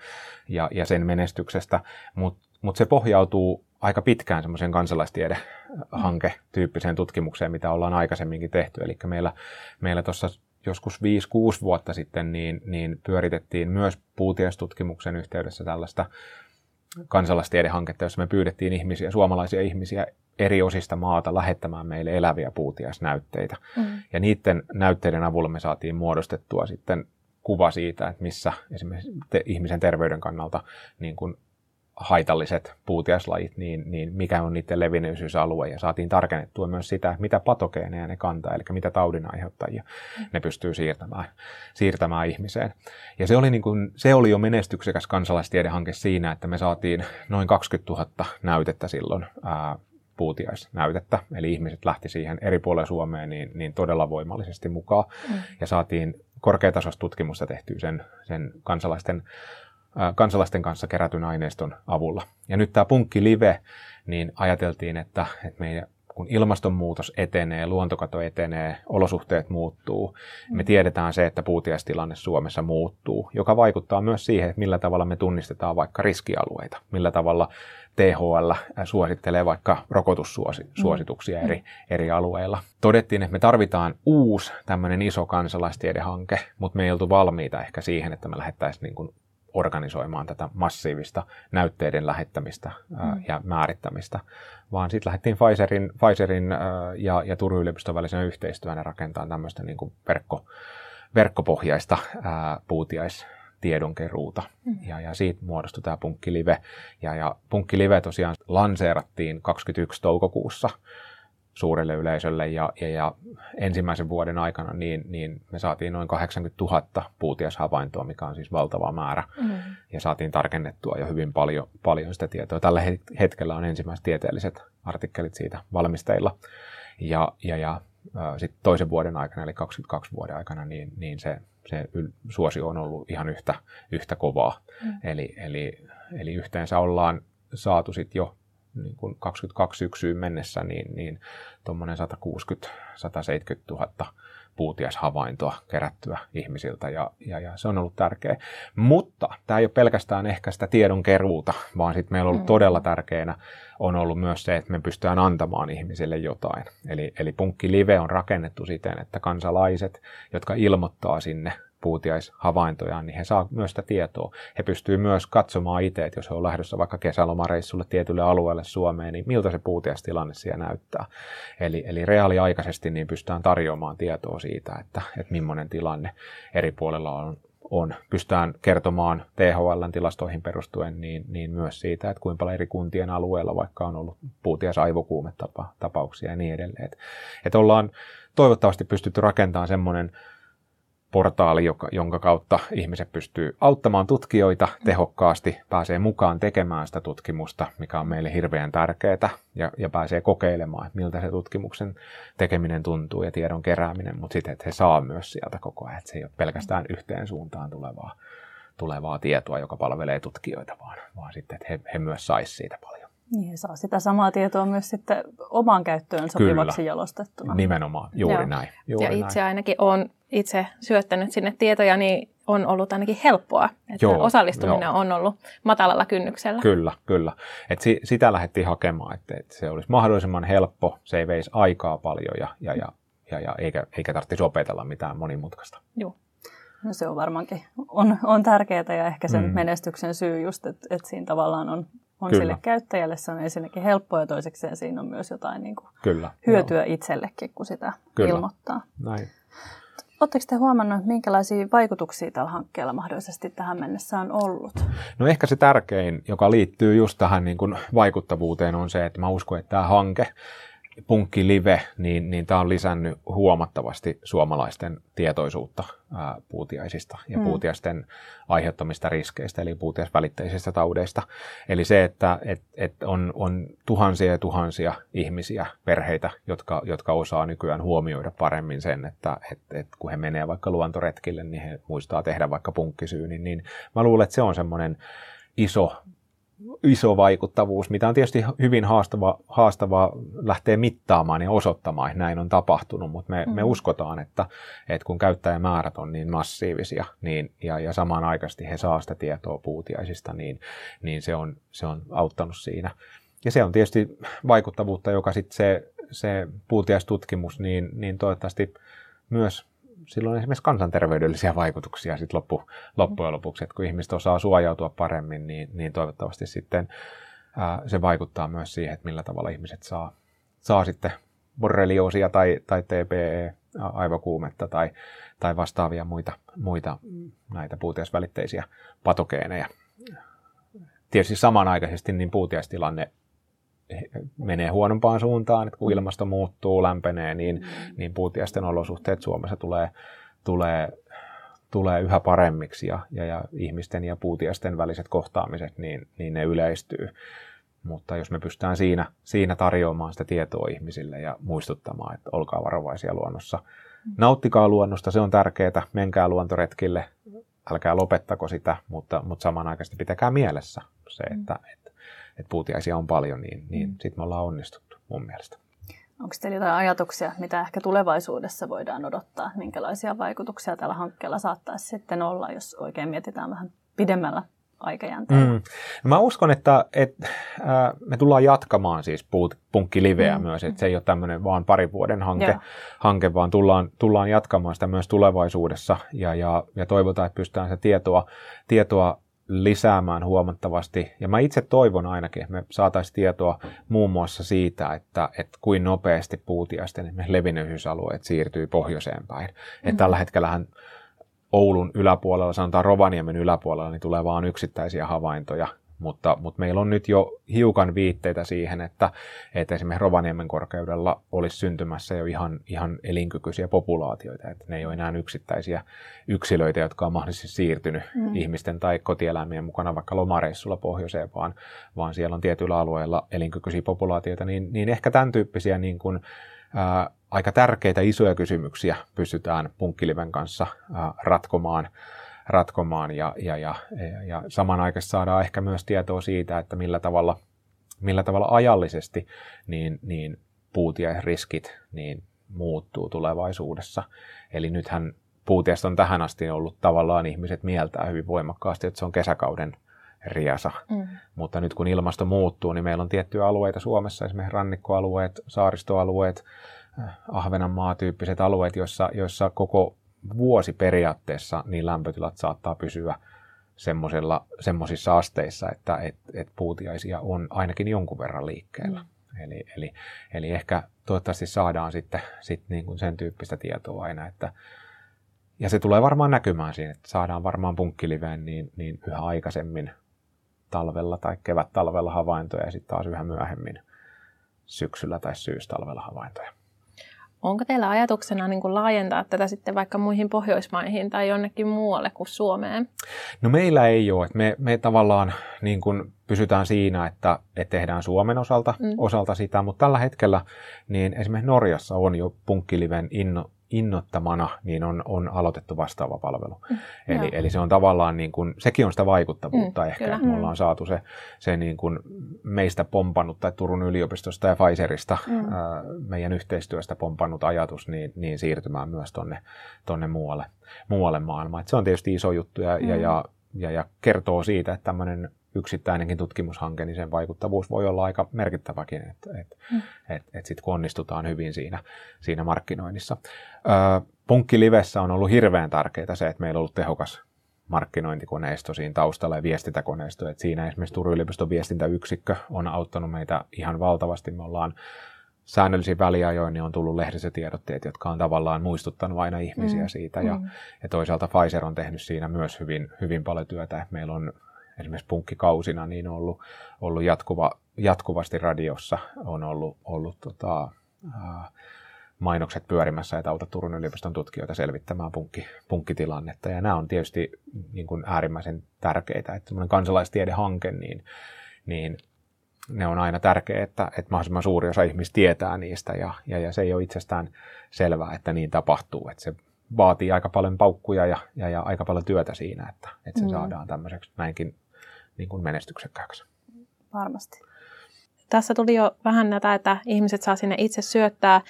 [0.48, 1.80] ja, ja sen menestyksestä,
[2.14, 8.80] mutta mut se pohjautuu aika pitkään semmoiseen kansalaistiedehanke-tyyppiseen tutkimukseen, mitä ollaan aikaisemminkin tehty.
[8.84, 9.32] Eli meillä,
[9.80, 10.28] meillä tuossa
[10.66, 11.02] joskus 5-6
[11.62, 16.06] vuotta sitten niin, niin pyöritettiin myös puutiestutkimuksen yhteydessä tällaista
[17.08, 20.06] kansalaistiedehanketta, jossa me pyydettiin ihmisiä, suomalaisia ihmisiä
[20.38, 23.56] eri osista maata lähettämään meille eläviä puutiaisnäytteitä.
[23.76, 23.84] Mm.
[24.12, 27.06] Ja niiden näytteiden avulla me saatiin muodostettua sitten
[27.42, 30.62] kuva siitä, että missä esimerkiksi te, ihmisen terveyden kannalta
[30.98, 31.36] niin kuin
[32.02, 38.06] haitalliset puutiaislajit, niin, niin mikä on niiden levinneisyysalue, ja saatiin tarkennettua myös sitä, mitä patogeeneja
[38.06, 39.84] ne kantaa, eli mitä taudin aiheuttajia
[40.32, 41.24] ne pystyy siirtämään,
[41.74, 42.74] siirtämään ihmiseen.
[43.18, 47.48] Ja se oli, niin kuin, se oli jo menestyksekäs kansalaistiedehanke siinä, että me saatiin noin
[47.48, 48.06] 20 000
[48.42, 49.76] näytettä silloin ää,
[50.16, 55.34] puutiaisnäytettä, eli ihmiset lähti siihen eri puolille Suomeen niin, niin todella voimallisesti mukaan, mm.
[55.60, 59.22] ja saatiin korkeatasoista tutkimusta tehtyä sen, sen kansalaisten
[60.14, 62.22] kansalaisten kanssa kerätyn aineiston avulla.
[62.48, 63.60] Ja nyt tämä Punkki Live,
[64.06, 70.16] niin ajateltiin, että, että meidän kun ilmastonmuutos etenee, luontokato etenee, olosuhteet muuttuu,
[70.50, 70.56] mm.
[70.56, 75.16] me tiedetään se, että puutiaistilanne Suomessa muuttuu, joka vaikuttaa myös siihen, että millä tavalla me
[75.16, 77.48] tunnistetaan vaikka riskialueita, millä tavalla
[77.96, 78.52] THL
[78.84, 81.62] suosittelee vaikka rokotussuosituksia eri, mm.
[81.90, 82.58] eri alueilla.
[82.80, 88.12] Todettiin, että me tarvitaan uusi tämmöinen iso kansalaistiedehanke, mutta me ei oltu valmiita ehkä siihen,
[88.12, 89.14] että me lähdettäisiin niin kuin
[89.54, 93.24] organisoimaan tätä massiivista näytteiden lähettämistä mm.
[93.28, 94.20] ja määrittämistä,
[94.72, 96.50] vaan sitten lähdettiin Pfizerin, Pfizerin
[96.96, 100.44] ja, ja Turun yliopiston välisen yhteistyönä rakentamaan tämmöistä niin kuin verkko,
[101.14, 103.26] verkkopohjaista ää, puutiais
[103.60, 104.42] tiedonkeruuta.
[104.64, 104.78] Mm.
[104.86, 106.58] Ja, ja siitä muodostui tämä Punkkilive.
[107.02, 110.02] Ja, ja Punkkilive tosiaan lanseerattiin 21.
[110.02, 110.68] toukokuussa
[111.54, 113.14] suurelle yleisölle ja, ja, ja
[113.58, 118.92] ensimmäisen vuoden aikana niin, niin me saatiin noin 80 000 puutiashavaintoa, mikä on siis valtava
[118.92, 119.24] määrä.
[119.40, 119.50] Mm.
[119.92, 122.60] Ja saatiin tarkennettua jo hyvin paljon, paljon sitä tietoa.
[122.60, 122.82] Tällä
[123.20, 126.36] hetkellä on ensimmäiset tieteelliset artikkelit siitä valmisteilla.
[127.00, 127.80] Ja, ja, ja
[128.36, 131.88] sitten toisen vuoden aikana, eli 22 vuoden aikana, niin, niin se, se
[132.28, 133.54] suosio on ollut ihan yhtä,
[133.92, 134.60] yhtä kovaa.
[134.84, 134.92] Mm.
[135.04, 135.84] Eli, eli,
[136.18, 137.20] eli yhteensä ollaan
[137.54, 138.36] saatu sitten jo
[138.74, 141.20] niin kuin 22 syksyyn mennessä niin, niin
[141.64, 142.00] tuommoinen 160-170
[143.70, 143.88] 000
[144.56, 148.36] puutiashavaintoa kerättyä ihmisiltä ja, ja, ja se on ollut tärkeä.
[148.76, 152.46] Mutta tämä ei ole pelkästään ehkä sitä tiedon keruuta, vaan sitten meillä on ollut mm.
[152.46, 153.34] todella tärkeänä
[153.78, 156.64] on ollut myös se, että me pystytään antamaan ihmisille jotain.
[156.88, 160.02] Eli, eli Punkki Live on rakennettu siten, että kansalaiset,
[160.32, 161.52] jotka ilmoittaa sinne
[161.82, 164.34] puutiaishavaintojaan, niin he saa myös sitä tietoa.
[164.58, 169.12] He pystyvät myös katsomaan itse, että jos he on lähdössä vaikka kesälomareissulle tietylle alueelle Suomeen,
[169.12, 171.04] niin miltä se puutiaistilanne siellä näyttää.
[171.60, 176.10] Eli, eli reaaliaikaisesti niin pystytään tarjoamaan tietoa siitä, että, että millainen tilanne
[176.54, 177.36] eri puolella on,
[177.72, 177.94] on.
[178.10, 183.56] Pystytään kertomaan THLn tilastoihin perustuen niin, niin myös siitä, että kuinka paljon eri kuntien alueella
[183.56, 186.90] vaikka on ollut puutiaisaivokuumetapauksia ja niin edelleen.
[187.44, 187.90] Että ollaan
[188.36, 190.12] toivottavasti pystytty rakentamaan semmoinen
[191.12, 198.00] portaali, joka, jonka kautta ihmiset pystyy auttamaan tutkijoita tehokkaasti, pääsee mukaan tekemään sitä tutkimusta, mikä
[198.00, 201.94] on meille hirveän tärkeää, ja, ja pääsee kokeilemaan, miltä se tutkimuksen
[202.36, 206.10] tekeminen tuntuu ja tiedon kerääminen, mutta sitten, että he saa myös sieltä koko ajan, että
[206.10, 208.14] se ei ole pelkästään yhteen suuntaan tulevaa,
[208.76, 213.01] tulevaa tietoa, joka palvelee tutkijoita, vaan, vaan sitten, että he, he myös saisivat siitä paljon.
[213.32, 216.86] Niin, saa sitä samaa tietoa myös sitten omaan käyttöön sopivaksi Kyllä.
[216.86, 217.54] jalostettuna.
[217.54, 218.46] Nimenomaan, juuri Joo.
[218.46, 218.68] näin.
[218.86, 219.48] Juuri ja itse näin.
[219.48, 223.64] ainakin olen itse syöttänyt sinne tietoja, niin on ollut ainakin helppoa.
[223.64, 224.92] Että Joo, osallistuminen jo.
[224.92, 226.62] on ollut matalalla kynnyksellä.
[226.62, 227.32] Kyllä, kyllä.
[227.70, 231.98] Et si, sitä lähdettiin hakemaan, että, että se olisi mahdollisimman helppo, se ei veisi aikaa
[231.98, 232.88] paljon ja, ja, ja,
[233.30, 235.80] ja, ja eikä, eikä tarvitsisi opetella mitään monimutkaista.
[235.96, 236.16] Joo.
[236.84, 239.54] No se on varmaankin on, on tärkeää ja ehkä sen mm.
[239.54, 241.86] menestyksen syy just, että, että siinä tavallaan on
[242.22, 242.42] on Kyllä.
[242.42, 246.30] sille käyttäjälle se on ensinnäkin helppoa ja toisekseen siinä on myös jotain niin kuin Kyllä,
[246.46, 246.94] hyötyä joo.
[246.94, 248.30] itsellekin, kun sitä Kyllä.
[248.30, 248.82] ilmoittaa.
[248.98, 249.28] Näin.
[250.20, 254.72] Oletteko te huomannut, minkälaisia vaikutuksia tällä hankkeella mahdollisesti tähän mennessä on ollut?
[255.18, 259.28] No ehkä se tärkein, joka liittyy just tähän niin kuin vaikuttavuuteen, on se, että mä
[259.28, 260.26] uskon, että tämä hanke
[261.06, 267.44] Punkki Live, niin, niin tämä on lisännyt huomattavasti suomalaisten tietoisuutta ää, puutiaisista ja mm.
[267.44, 268.06] puutiaisten
[268.48, 271.22] aiheuttamista riskeistä, eli puutiaisvälitteisistä taudeista.
[271.68, 277.46] Eli se, että et, et on, on tuhansia ja tuhansia ihmisiä, perheitä, jotka, jotka osaa
[277.46, 282.22] nykyään huomioida paremmin sen, että et, et kun he menee vaikka luontoretkille, niin he muistaa
[282.22, 284.98] tehdä vaikka punkkisyynin, niin mä luulen, että se on semmoinen
[285.56, 286.02] iso
[286.82, 292.48] iso vaikuttavuus, mitä on tietysti hyvin haastava, haastavaa lähteä mittaamaan ja osoittamaan, että näin on
[292.48, 293.52] tapahtunut, mutta me, mm.
[293.52, 294.46] me uskotaan, että,
[294.88, 300.32] että kun käyttäjämäärät on niin massiivisia niin, ja, ja samanaikaisesti he saa sitä tietoa puutiaisista,
[300.32, 300.60] niin,
[301.02, 302.90] niin se, on, se on auttanut siinä.
[303.44, 304.08] Ja se on tietysti
[304.48, 308.74] vaikuttavuutta, joka sitten se, se puutiaistutkimus, niin, niin toivottavasti
[309.30, 309.71] myös
[310.06, 312.62] sillä on esimerkiksi kansanterveydellisiä vaikutuksia sit loppu,
[312.96, 316.88] loppujen lopuksi, että kun ihmiset osaa suojautua paremmin, niin, niin toivottavasti sitten
[317.56, 320.16] ää, se vaikuttaa myös siihen, että millä tavalla ihmiset saa,
[320.60, 321.12] saa sitten
[321.60, 324.90] borrelioosia tai, tai TPE, aivokuumetta tai,
[325.40, 326.98] tai vastaavia muita, muita
[327.54, 328.64] näitä puutiaisvälitteisiä
[329.04, 329.66] patogeeneja.
[331.10, 333.10] Tietysti samanaikaisesti niin puutiaistilanne
[334.38, 335.92] menee huonompaan suuntaan, että kun mm.
[335.92, 337.94] ilmasto muuttuu, lämpenee, niin, mm.
[337.96, 339.90] niin puutiaisten olosuhteet Suomessa tulee,
[340.44, 340.88] tulee,
[341.70, 347.08] tulee yhä paremmiksi ja, ja, ja ihmisten ja puutiaisten väliset kohtaamiset, niin, niin ne yleistyy.
[347.82, 353.14] Mutta jos me pystytään siinä, siinä tarjoamaan sitä tietoa ihmisille ja muistuttamaan, että olkaa varovaisia
[353.14, 354.14] luonnossa, mm.
[354.18, 357.04] nauttikaa luonnosta, se on tärkeää, menkää luontoretkille,
[357.70, 361.58] älkää lopettako sitä, mutta, mutta samanaikaisesti pitäkää mielessä se, että,
[362.38, 363.92] että puutiaisia on paljon, niin, niin mm.
[363.92, 365.58] sitten me ollaan onnistuttu mun mielestä.
[366.22, 369.50] Onko teillä jotain ajatuksia, mitä ehkä tulevaisuudessa voidaan odottaa?
[369.56, 374.42] Minkälaisia vaikutuksia tällä hankkeella saattaisi sitten olla, jos oikein mietitään vähän pidemmällä
[374.80, 375.52] aikajänteellä?
[375.52, 375.62] Mm.
[376.04, 377.28] No mä uskon, että, että
[377.60, 379.28] äh, me tullaan jatkamaan siis
[379.72, 380.42] punkkiliveä mm.
[380.42, 382.58] myös, että se ei ole tämmöinen vaan parin vuoden hanke,
[382.98, 387.76] hanke vaan tullaan, tullaan jatkamaan sitä myös tulevaisuudessa ja, ja, ja toivotaan, että pystytään se
[387.76, 388.26] tietoa,
[388.68, 389.18] tietoa
[389.52, 391.12] lisäämään huomattavasti.
[391.20, 395.84] Ja mä itse toivon ainakin, että me saataisiin tietoa muun muassa siitä, että, että kuin
[395.84, 399.46] nopeasti puutiaisten levinneisyysalueet siirtyy pohjoiseen päin.
[399.46, 399.88] Mm-hmm.
[399.88, 400.68] Että tällä hetkellähän
[401.52, 405.68] Oulun yläpuolella, sanotaan Rovaniemen yläpuolella, niin tulee vain yksittäisiä havaintoja
[406.02, 409.10] mutta, mutta meillä on nyt jo hiukan viitteitä siihen, että,
[409.54, 414.94] että esimerkiksi Rovaniemen korkeudella olisi syntymässä jo ihan, ihan elinkykyisiä populaatioita, että ne ei ole
[414.94, 415.84] enää yksittäisiä
[416.28, 418.36] yksilöitä, jotka on mahdollisesti siirtynyt mm.
[418.36, 421.54] ihmisten tai kotieläimien mukana vaikka lomareissulla pohjoiseen, vaan,
[421.96, 426.20] vaan siellä on tietyillä alueilla elinkykyisiä populaatioita, niin, niin ehkä tämän tyyppisiä niin kuin,
[426.74, 431.88] ää, aika tärkeitä isoja kysymyksiä pystytään punkkiliven kanssa ää, ratkomaan
[432.48, 433.74] ratkomaan ja, ja, ja,
[434.26, 437.36] ja samanaikaisesti saadaan ehkä myös tietoa siitä, että millä tavalla,
[438.00, 439.26] millä tavalla ajallisesti
[439.66, 440.38] niin, niin
[441.20, 444.02] riskit niin muuttuu tulevaisuudessa.
[444.52, 445.12] Eli nythän
[445.44, 449.72] puutiasta on tähän asti ollut tavallaan ihmiset mieltää hyvin voimakkaasti, että se on kesäkauden
[450.26, 450.70] riasa.
[450.90, 451.08] Mm.
[451.34, 456.44] Mutta nyt kun ilmasto muuttuu, niin meillä on tiettyjä alueita Suomessa, esimerkiksi rannikkoalueet, saaristoalueet,
[457.32, 459.96] Ahvenanmaa-tyyppiset alueet, joissa, joissa koko
[460.36, 463.14] vuosi periaatteessa niin lämpötilat saattaa pysyä
[464.60, 469.00] semmoisissa asteissa, että et, et puutiaisia on ainakin jonkun verran liikkeellä.
[469.00, 469.42] Mm.
[469.44, 469.92] Eli, eli,
[470.34, 474.52] eli ehkä toivottavasti saadaan sitten sit niin kuin sen tyyppistä tietoa aina, että
[475.58, 479.90] ja se tulee varmaan näkymään siinä, että saadaan varmaan punkkiliveen niin, niin yhä aikaisemmin
[480.70, 483.78] talvella tai kevät-talvella havaintoja ja sitten taas yhä myöhemmin
[484.66, 486.52] syksyllä tai syystalvella havaintoja.
[487.42, 492.26] Onko teillä ajatuksena niin kuin laajentaa tätä sitten vaikka muihin Pohjoismaihin tai jonnekin muualle kuin
[492.26, 492.88] Suomeen?
[493.40, 494.28] No meillä ei ole.
[494.34, 498.94] Me, me tavallaan niin kuin pysytään siinä, että, että tehdään Suomen osalta, mm.
[498.98, 500.40] osalta sitä, mutta tällä hetkellä
[500.88, 506.60] niin esimerkiksi Norjassa on jo punkkiliven inno, innottamana niin on, on aloitettu vastaava palvelu.
[506.70, 510.04] Mm, eli, eli se on tavallaan, niin kuin, sekin on sitä vaikuttavuutta mm, ehkä.
[510.04, 510.18] Kyllä.
[510.18, 511.02] Me ollaan saatu se,
[511.38, 511.98] se niin kuin
[512.42, 515.52] meistä pompannut tai Turun yliopistosta ja Pfizerista mm.
[515.52, 519.38] ää, meidän yhteistyöstä pompannut ajatus niin, niin siirtymään myös tonne,
[519.86, 520.46] tonne muualle,
[520.88, 521.60] muualle maailmaan.
[521.60, 522.88] Et se on tietysti iso juttu ja, mm.
[522.88, 528.04] ja, ja, ja, ja kertoo siitä, että tämmöinen yksittäinenkin tutkimushanke, niin sen vaikuttavuus voi olla
[528.04, 529.82] aika merkittäväkin, että et, mm.
[530.08, 531.82] et, et sitten kun onnistutaan hyvin siinä,
[532.20, 533.16] siinä markkinoinnissa.
[534.26, 537.22] Punkkilivessä on ollut hirveän tärkeää se, että meillä on ollut tehokas
[537.68, 540.28] markkinointikoneisto siinä taustalla ja viestintäkoneisto.
[540.28, 544.30] Et siinä esimerkiksi Turun yliopiston viestintäyksikkö on auttanut meitä ihan valtavasti.
[544.30, 544.74] Me ollaan
[545.44, 546.96] säännöllisiin väliajoin niin on tullut
[547.32, 549.88] tiedotteet, jotka on tavallaan muistuttanut aina ihmisiä mm.
[549.88, 550.20] siitä.
[550.20, 550.50] Ja, mm.
[550.82, 553.86] ja toisaalta Pfizer on tehnyt siinä myös hyvin, hyvin paljon työtä.
[553.90, 554.32] Meillä on
[554.80, 556.40] esimerkiksi punkkikausina niin on ollut,
[556.80, 560.70] ollut jatkuva, jatkuvasti radiossa, on ollut, ollut tota,
[561.14, 561.50] ää,
[562.18, 566.48] mainokset pyörimässä, että auta Turun yliopiston tutkijoita selvittämään punkki, punkkitilannetta.
[566.48, 567.32] Ja nämä on tietysti
[567.72, 571.04] niin kuin äärimmäisen tärkeitä, että semmoinen kansalaistiedehanke, niin,
[571.66, 571.96] niin
[572.68, 576.52] ne on aina tärkeää, että, että mahdollisimman suuri osa ihmistä tietää niistä ja, ja, ja
[576.52, 577.30] se ei ole itsestään
[577.70, 579.08] selvää, että niin tapahtuu.
[579.08, 579.34] Että se
[579.76, 583.30] vaatii aika paljon paukkuja ja, ja, ja aika paljon työtä siinä, että, että se mm.
[583.30, 584.54] saadaan tämmöiseksi näinkin
[585.18, 586.24] niin kuin menestyksekkääksi.
[586.94, 587.40] Varmasti.
[588.30, 591.40] Tässä tuli jo vähän näitä, että ihmiset saa sinne itse syöttää,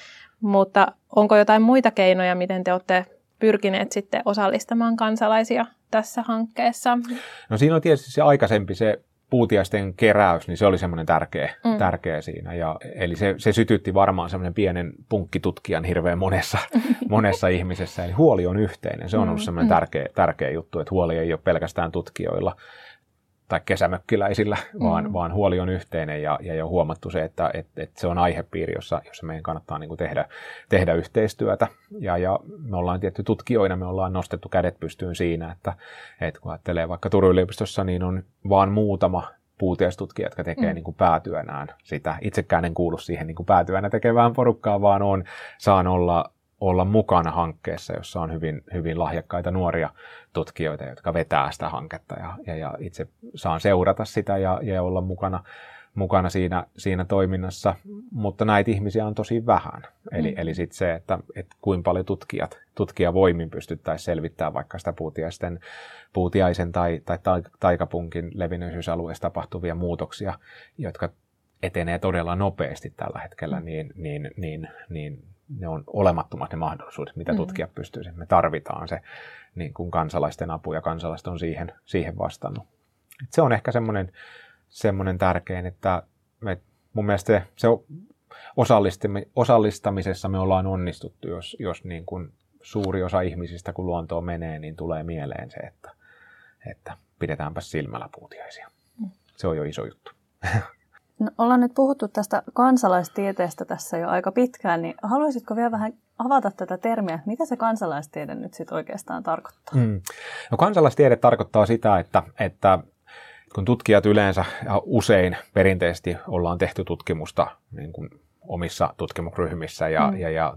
[0.40, 3.06] mutta onko jotain muita keinoja, miten te olette
[3.38, 6.98] pyrkineet sitten osallistamaan kansalaisia tässä hankkeessa?
[7.50, 9.00] No siinä on tietysti se aikaisempi, se
[9.32, 11.78] puutiaisten keräys, niin se oli semmoinen tärkeä, mm.
[11.78, 12.54] tärkeä siinä.
[12.54, 16.58] Ja, eli se, se sytytti varmaan semmoinen pienen punkkitutkijan hirveän monessa,
[17.08, 18.04] monessa ihmisessä.
[18.04, 19.08] Eli huoli on yhteinen.
[19.08, 19.74] Se on ollut mm, semmoinen mm.
[19.74, 22.56] tärkeä, tärkeä juttu, että huoli ei ole pelkästään tutkijoilla,
[23.52, 25.12] tai kesämökkiläisillä, vaan, mm.
[25.12, 28.74] vaan huoli on yhteinen ja, ja jo huomattu se, että et, et se on aihepiiri,
[28.74, 30.28] jossa, jossa meidän kannattaa niin kuin tehdä,
[30.68, 31.68] tehdä yhteistyötä.
[31.98, 35.72] Ja, ja me ollaan tietty tutkijoina, me ollaan nostettu kädet pystyyn siinä, että,
[36.20, 39.22] että kun ajattelee vaikka Turun yliopistossa, niin on vaan muutama
[39.58, 40.74] puutiestutkija, jotka tekee mm.
[40.74, 42.16] niin kuin päätyönään sitä.
[42.20, 45.24] Itsekään en kuulu siihen niin kuin päätyönä tekevään porukkaan, vaan on,
[45.58, 46.30] saan olla
[46.62, 49.90] olla mukana hankkeessa, jossa on hyvin, hyvin lahjakkaita nuoria
[50.32, 55.00] tutkijoita, jotka vetää sitä hanketta ja, ja, ja itse saan seurata sitä ja, ja olla
[55.00, 55.44] mukana,
[55.94, 57.74] mukana siinä, siinä toiminnassa,
[58.10, 59.82] mutta näitä ihmisiä on tosi vähän.
[60.12, 60.38] Eli, mm.
[60.38, 65.60] eli sitten se, että, että kuinka paljon tutkijat, tutkijavoimin pystyttäisiin selvittämään vaikka sitä puutiaisten,
[66.12, 70.38] puutiaisen tai, tai taikapunkin levinneisyysalueessa tapahtuvia muutoksia,
[70.78, 71.10] jotka
[71.62, 73.64] etenee todella nopeasti tällä hetkellä, mm.
[73.64, 77.36] niin, niin, niin, niin ne on olemattomat ne mahdollisuudet, mitä mm.
[77.36, 77.74] tutkijat mm.
[77.74, 78.02] pystyy.
[78.14, 79.00] Me tarvitaan se
[79.54, 82.66] niin kuin kansalaisten apu ja kansalaiset on siihen, siihen vastannut.
[83.22, 84.12] Et se on ehkä semmoinen,
[84.68, 86.02] semmoinen tärkein, että
[86.40, 86.58] me,
[86.92, 87.68] mun mielestä se, se
[89.36, 94.76] osallistamisessa me ollaan onnistuttu, jos, jos niin kuin suuri osa ihmisistä, kun luontoon menee, niin
[94.76, 95.90] tulee mieleen se, että,
[96.70, 98.70] että pidetäänpä silmällä puutiaisia.
[99.00, 99.10] Mm.
[99.36, 100.12] Se on jo iso juttu.
[101.22, 106.50] No, ollaan nyt puhuttu tästä kansalaistieteestä tässä jo aika pitkään, niin haluaisitko vielä vähän avata
[106.50, 109.74] tätä termiä, mitä se kansalaistiede nyt sitten oikeastaan tarkoittaa?
[109.74, 110.00] Mm.
[110.50, 112.78] No, kansalaistiede tarkoittaa sitä, että, että
[113.54, 118.10] kun tutkijat yleensä ja usein perinteisesti ollaan tehty tutkimusta niin kuin
[118.48, 120.18] omissa tutkimusryhmissä ja, mm.
[120.18, 120.56] ja, ja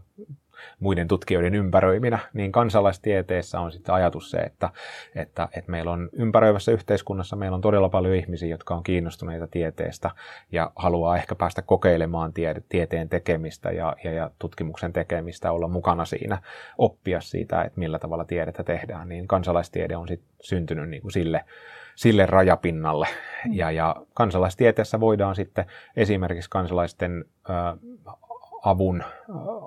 [0.79, 4.69] muiden tutkijoiden ympäröiminä, niin kansalaistieteessä on sitten ajatus se, että,
[5.15, 10.11] että, että meillä on ympäröivässä yhteiskunnassa meillä on todella paljon ihmisiä, jotka on kiinnostuneita tieteestä
[10.51, 16.05] ja haluaa ehkä päästä kokeilemaan tie, tieteen tekemistä ja, ja, ja tutkimuksen tekemistä, olla mukana
[16.05, 16.37] siinä,
[16.77, 21.45] oppia siitä, että millä tavalla tiedettä tehdään, niin kansalaistiede on sitten syntynyt niin kuin sille,
[21.95, 23.07] sille rajapinnalle.
[23.45, 23.53] Mm.
[23.53, 27.25] Ja, ja kansalaistieteessä voidaan sitten esimerkiksi kansalaisten
[28.65, 29.03] avun,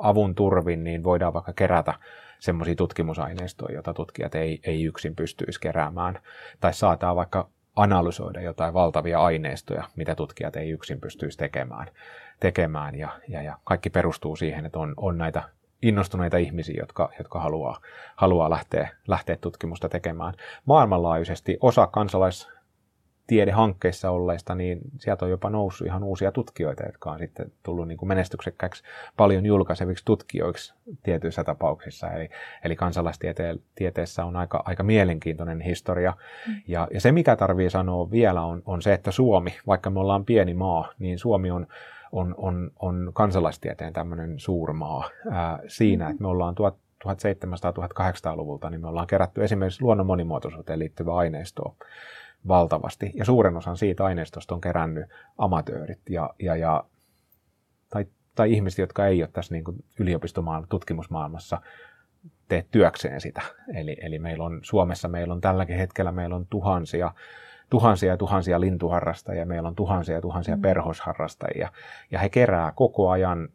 [0.02, 1.94] avun turvin, niin voidaan vaikka kerätä
[2.38, 6.18] semmoisia tutkimusaineistoja, joita tutkijat ei, ei yksin pystyisi keräämään.
[6.61, 11.87] Tai saataan vaikka analysoida jotain valtavia aineistoja, mitä tutkijat ei yksin pystyisi tekemään.
[12.40, 12.94] tekemään.
[12.94, 15.42] Ja, ja, ja kaikki perustuu siihen, että on, on näitä
[15.82, 17.80] innostuneita ihmisiä, jotka, jotka haluaa,
[18.16, 20.34] haluaa lähteä, lähteä tutkimusta tekemään.
[20.64, 22.48] Maailmanlaajuisesti osa kansalais,
[23.28, 27.98] tiedehankkeissa olleista, niin sieltä on jopa noussut ihan uusia tutkijoita, jotka on sitten tullut niin
[27.98, 28.82] kuin menestyksekkäiksi
[29.16, 32.10] paljon julkaiseviksi tutkijoiksi tietyissä tapauksissa.
[32.10, 32.28] Eli,
[32.64, 36.14] eli kansalaistieteessä on aika, aika mielenkiintoinen historia.
[36.46, 36.54] Mm.
[36.68, 40.24] Ja, ja se, mikä tarvii sanoa vielä, on, on se, että Suomi, vaikka me ollaan
[40.24, 41.66] pieni maa, niin Suomi on
[42.12, 46.10] on, on, on kansalaistieteen tämmöinen suurmaa ää, siinä, mm-hmm.
[46.10, 46.54] että me ollaan
[47.04, 51.74] 1700-1800-luvulta, niin me ollaan kerätty esimerkiksi luonnon monimuotoisuuteen liittyvää aineistoa
[52.48, 53.12] valtavasti.
[53.14, 55.07] Ja suuren osan siitä aineistosta on kerännyt
[55.38, 56.85] amatöörit ja, ja, ja
[57.90, 61.61] tai, tai ihmiset, jotka ei ole tässä niin kuin yliopistomaailmassa, tutkimusmaailmassa
[62.48, 63.42] tee työkseen sitä.
[63.74, 67.12] Eli, eli meillä on, Suomessa meillä on tälläkin hetkellä meillä on tuhansia,
[67.70, 70.62] tuhansia ja tuhansia lintuharrastajia, meillä on tuhansia ja tuhansia mm.
[70.62, 71.72] perhosharrastajia,
[72.11, 73.48] ja he kerää koko ajan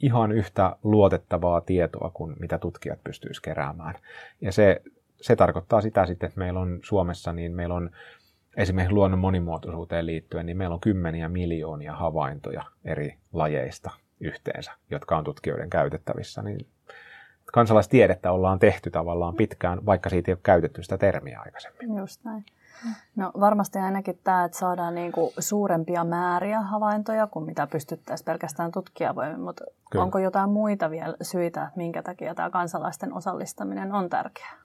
[0.00, 3.94] ihan yhtä luotettavaa tietoa kuin mitä tutkijat pystyisivät keräämään.
[4.40, 4.82] Ja se,
[5.20, 7.90] se tarkoittaa sitä sitten, että meillä on Suomessa, niin meillä on
[8.56, 15.24] esimerkiksi luonnon monimuotoisuuteen liittyen, niin meillä on kymmeniä miljoonia havaintoja eri lajeista yhteensä, jotka on
[15.24, 16.42] tutkijoiden käytettävissä.
[16.42, 16.66] Niin
[17.52, 21.96] kansalaistiedettä ollaan tehty tavallaan pitkään, vaikka siitä ei ole käytetty sitä termiä aikaisemmin.
[21.96, 22.44] Just näin.
[23.16, 29.40] No varmasti ainakin tämä, että saadaan niinku suurempia määriä havaintoja kuin mitä pystyttäisiin pelkästään tutkijavoimin,
[29.40, 30.04] mutta Kyllä.
[30.04, 34.56] onko jotain muita vielä syitä, että minkä takia tämä kansalaisten osallistaminen on tärkeää?